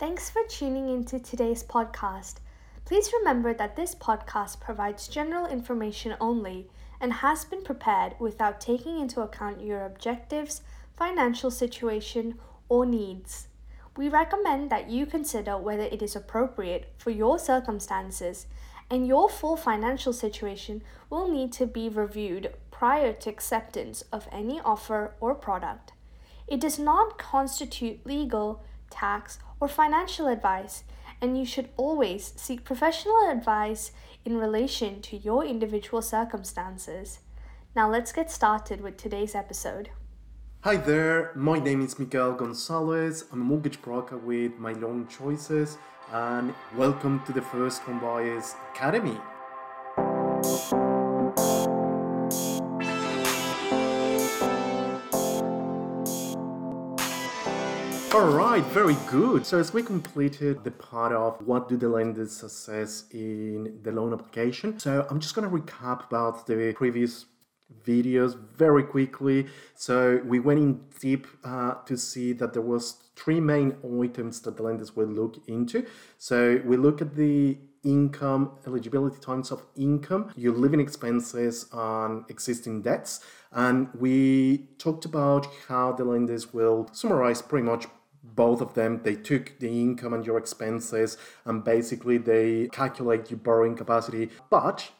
[0.00, 2.36] Thanks for tuning into today's podcast.
[2.86, 6.70] Please remember that this podcast provides general information only
[7.02, 10.62] and has been prepared without taking into account your objectives,
[10.96, 12.38] financial situation,
[12.70, 13.48] or needs.
[13.94, 18.46] We recommend that you consider whether it is appropriate for your circumstances,
[18.88, 24.60] and your full financial situation will need to be reviewed prior to acceptance of any
[24.60, 25.92] offer or product.
[26.48, 30.84] It does not constitute legal, tax, or financial advice,
[31.20, 33.92] and you should always seek professional advice
[34.24, 37.20] in relation to your individual circumstances.
[37.76, 39.90] Now, let's get started with today's episode.
[40.62, 43.24] Hi there, my name is Miguel Gonzalez.
[43.32, 45.78] I'm a mortgage broker with My Loan Choices,
[46.12, 49.18] and welcome to the First Home Buyers Academy.
[58.12, 59.46] Alright, very good.
[59.46, 64.12] So as we completed the part of what do the lenders assess in the loan
[64.12, 67.26] application, so I'm just going to recap about the previous
[67.86, 69.46] videos very quickly.
[69.76, 74.56] So we went in deep uh, to see that there was three main items that
[74.56, 75.86] the lenders will look into.
[76.18, 82.82] So we look at the income, eligibility times of income, your living expenses on existing
[82.82, 83.20] debts.
[83.52, 87.86] And we talked about how the lenders will summarize pretty much
[88.22, 93.38] both of them they took the income and your expenses and basically they calculate your
[93.38, 94.30] borrowing capacity.
[94.50, 94.90] But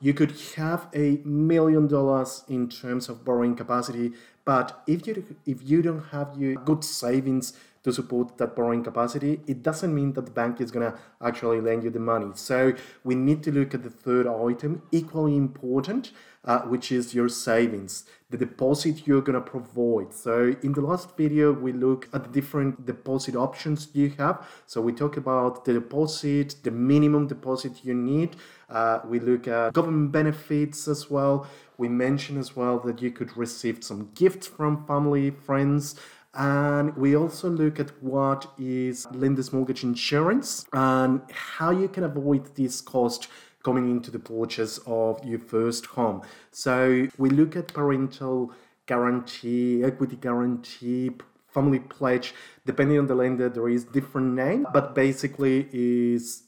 [0.00, 4.12] you could have a million dollars in terms of borrowing capacity
[4.44, 7.52] but if you if you don't have your good savings
[7.82, 11.60] to support that borrowing capacity, it doesn't mean that the bank is going to actually
[11.60, 12.30] lend you the money.
[12.34, 12.74] So
[13.04, 16.12] we need to look at the third item, equally important,
[16.44, 20.12] uh, which is your savings, the deposit you're going to provide.
[20.12, 24.46] So in the last video, we look at the different deposit options you have.
[24.66, 28.36] So we talk about the deposit, the minimum deposit you need.
[28.68, 31.46] Uh, we look at government benefits as well.
[31.78, 35.96] We mention as well that you could receive some gifts from family, friends.
[36.34, 42.54] And we also look at what is lender's mortgage insurance and how you can avoid
[42.54, 43.28] this cost
[43.62, 46.22] coming into the purchase of your first home.
[46.50, 48.52] So we look at parental
[48.86, 51.12] guarantee, equity guarantee,
[51.48, 52.34] family pledge.
[52.64, 56.44] Depending on the lender, there is different name, but basically is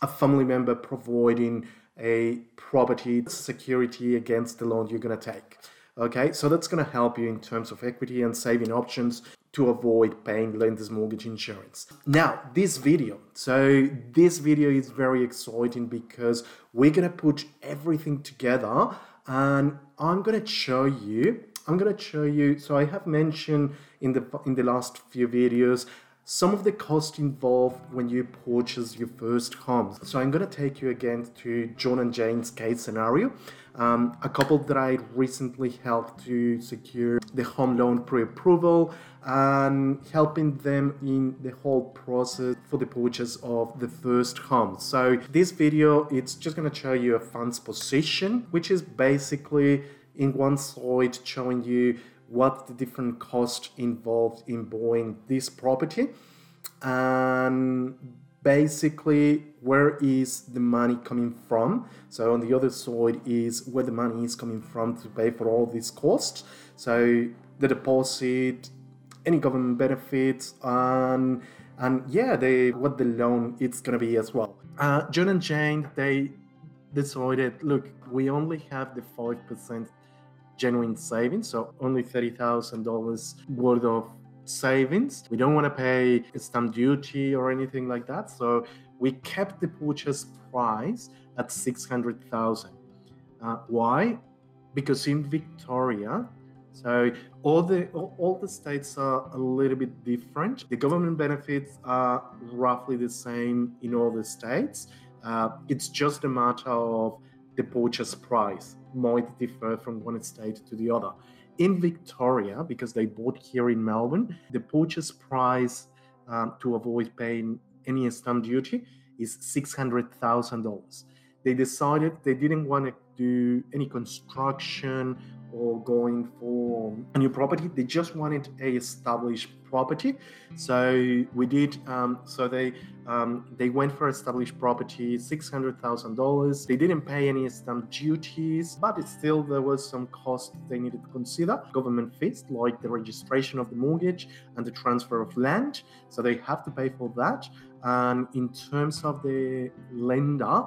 [0.00, 1.66] a family member providing
[1.98, 5.58] a property security against the loan you're going to take.
[5.98, 9.22] Okay, so that's going to help you in terms of equity and saving options
[9.52, 11.86] to avoid paying lender's mortgage insurance.
[12.06, 13.18] Now, this video.
[13.34, 20.22] So, this video is very exciting because we're going to put everything together and I'm
[20.22, 24.24] going to show you I'm going to show you so I have mentioned in the
[24.46, 25.86] in the last few videos
[26.24, 29.96] some of the cost involved when you purchase your first home.
[30.04, 33.32] So I'm going to take you again to John and Jane's case scenario.
[33.74, 38.94] Um, a couple that I recently helped to secure the home loan pre-approval
[39.24, 44.76] and helping them in the whole process for the purchase of the first home.
[44.78, 49.84] So this video, it's just going to show you a fund's position, which is basically
[50.16, 51.98] in one side showing you
[52.32, 56.08] what the different costs involved in buying this property.
[56.80, 57.94] And
[58.42, 61.88] basically where is the money coming from?
[62.08, 65.48] So on the other side is where the money is coming from to pay for
[65.48, 66.44] all these costs.
[66.76, 67.28] So
[67.58, 68.70] the deposit
[69.24, 71.42] any government benefits and
[71.78, 74.56] and yeah they what the loan it's gonna be as well.
[74.78, 76.32] Uh, john and jane they
[76.94, 79.88] decided look we only have the 5%
[80.64, 84.02] genuine savings, so only $30,000 worth of
[84.44, 85.24] savings.
[85.30, 88.48] We don't want to pay stamp duty or anything like that, so
[88.98, 92.70] we kept the purchase price at 600,000.
[93.44, 94.18] Uh, why?
[94.74, 96.14] Because in Victoria,
[96.82, 97.10] so
[97.42, 100.56] all the all, all the states are a little bit different.
[100.70, 102.18] The government benefits are
[102.64, 104.78] roughly the same in all the states.
[105.28, 107.18] Uh, it's just a matter of
[107.56, 111.12] the purchase price might differ from one state to the other.
[111.58, 115.88] In Victoria, because they bought here in Melbourne, the purchase price
[116.28, 118.84] um, to avoid paying any stamp duty
[119.18, 121.04] is $600,000.
[121.44, 125.18] They decided they didn't want to do any construction
[125.52, 127.68] or going for a new property.
[127.74, 130.14] They just wanted a established property.
[130.54, 131.78] So we did.
[131.88, 132.72] Um, so they
[133.06, 136.66] um, they went for established property, six hundred thousand dollars.
[136.66, 141.02] They didn't pay any stamp duties, but it still there was some cost they needed
[141.02, 141.62] to consider.
[141.72, 145.82] Government fees like the registration of the mortgage and the transfer of land.
[146.08, 147.48] So they have to pay for that.
[147.84, 150.64] And in terms of the lender,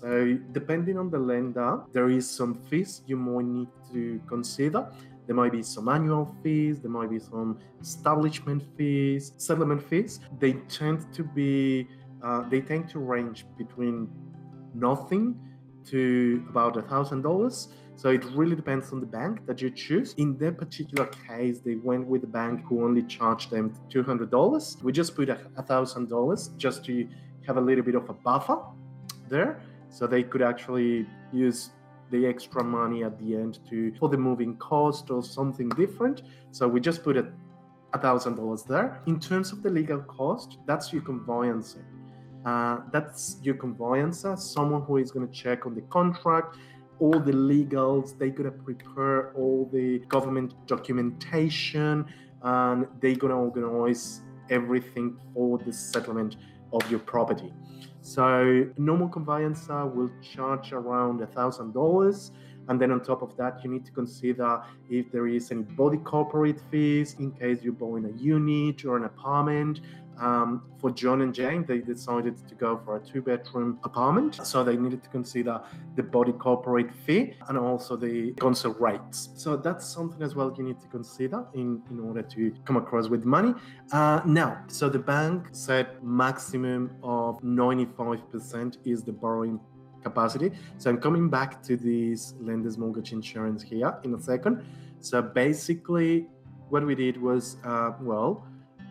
[0.00, 4.90] so, depending on the lender, there is some fees you might need to consider.
[5.26, 10.18] There might be some annual fees, there might be some establishment fees, settlement fees.
[10.40, 11.86] They tend to be,
[12.24, 14.08] uh, they tend to range between
[14.74, 15.38] nothing
[15.90, 17.68] to about a thousand dollars.
[17.94, 20.14] So it really depends on the bank that you choose.
[20.14, 24.82] In their particular case, they went with a bank who only charged them $200.
[24.82, 27.08] We just put a $1,000 just to
[27.46, 28.58] have a little bit of a buffer
[29.28, 29.60] there
[29.94, 31.70] so they could actually use
[32.10, 36.22] the extra money at the end to for the moving cost or something different.
[36.50, 39.00] So we just put a thousand dollars there.
[39.06, 41.84] In terms of the legal cost, that's your conveyancer.
[42.44, 46.56] Uh, that's your conveyancer, someone who is going to check on the contract,
[46.98, 48.18] all the legals.
[48.18, 52.04] They're going to prepare all the government documentation,
[52.42, 54.20] and they're going to organize
[54.50, 56.36] everything for the settlement
[56.72, 57.52] of your property.
[58.04, 62.32] So normal conveyancer will charge around a thousand dollars.
[62.68, 65.96] And then on top of that, you need to consider if there is any body
[65.96, 69.80] corporate fees in case you're buying a unit or an apartment
[70.18, 74.46] um, for John and Jane, they decided to go for a two bedroom apartment.
[74.46, 75.60] So they needed to consider
[75.96, 79.30] the body corporate fee and also the council rates.
[79.36, 83.08] So that's something as well you need to consider in, in order to come across
[83.08, 83.54] with money.
[83.92, 89.60] Uh, now, so the bank said maximum of 95% is the borrowing
[90.02, 90.52] capacity.
[90.78, 94.64] So I'm coming back to this lender's mortgage insurance here in a second.
[95.00, 96.28] So basically,
[96.68, 98.46] what we did was, uh, well,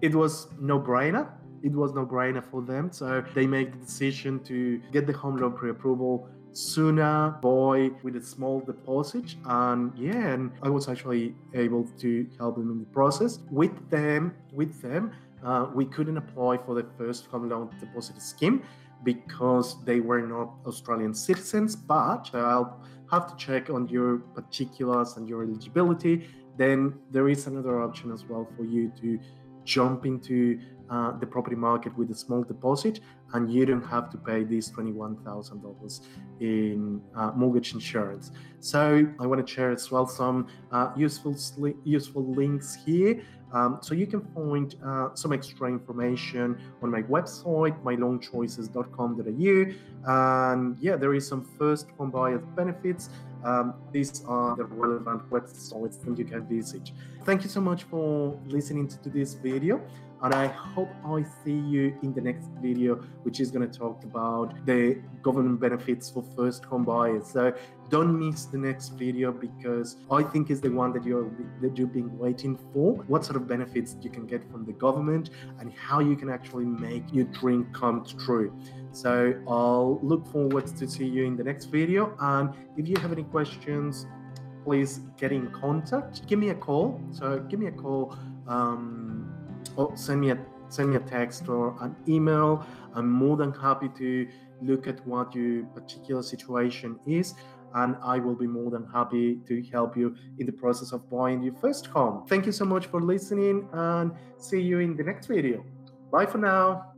[0.06, 0.32] it was
[0.70, 1.24] no-brainer.
[1.68, 2.84] It was no-brainer for them.
[2.92, 4.56] So they make the decision to
[4.94, 6.14] get the home loan pre-approval
[6.52, 12.56] sooner boy with a small deposit and yeah and i was actually able to help
[12.56, 15.12] them in the process with them with them
[15.44, 18.62] uh, we couldn't apply for the first home loan deposit scheme
[19.04, 22.80] because they were not australian citizens but i'll
[23.10, 26.28] have to check on your particulars and your eligibility.
[26.56, 29.18] Then there is another option as well for you to
[29.64, 33.00] jump into uh, the property market with a small deposit
[33.34, 36.00] and you don't have to pay this $21,000
[36.40, 38.30] in uh, mortgage insurance.
[38.60, 41.36] So I want to share as well some uh, useful
[41.84, 43.22] useful links here.
[43.52, 49.72] Um, so you can find uh, some extra information on my website, myloanchoices.com.au.
[50.06, 53.08] And yeah, there is some first home buyer benefits.
[53.44, 56.90] Um, these are the relevant websites that you can visit.
[57.24, 59.80] Thank you so much for listening to this video
[60.22, 64.02] and I hope I see you in the next video, which is going to talk
[64.04, 67.26] about the government benefits for first home buyers.
[67.26, 67.52] So
[67.88, 71.30] don't miss the next video because I think is the one that you're
[71.62, 72.94] that you've been waiting for.
[73.06, 76.66] What sort of benefits you can get from the government and how you can actually
[76.66, 78.52] make your dream come true.
[78.92, 82.16] So I'll look forward to see you in the next video.
[82.20, 84.06] And if you have any questions,
[84.64, 86.26] please get in contact.
[86.26, 87.00] Give me a call.
[87.12, 88.16] So give me a call.
[88.46, 89.07] Um,
[89.94, 92.66] send me a send me a text or an email.
[92.94, 94.28] I'm more than happy to
[94.60, 97.34] look at what your particular situation is,
[97.74, 101.42] and I will be more than happy to help you in the process of buying
[101.42, 102.26] your first home.
[102.26, 105.64] Thank you so much for listening, and see you in the next video.
[106.10, 106.97] Bye for now.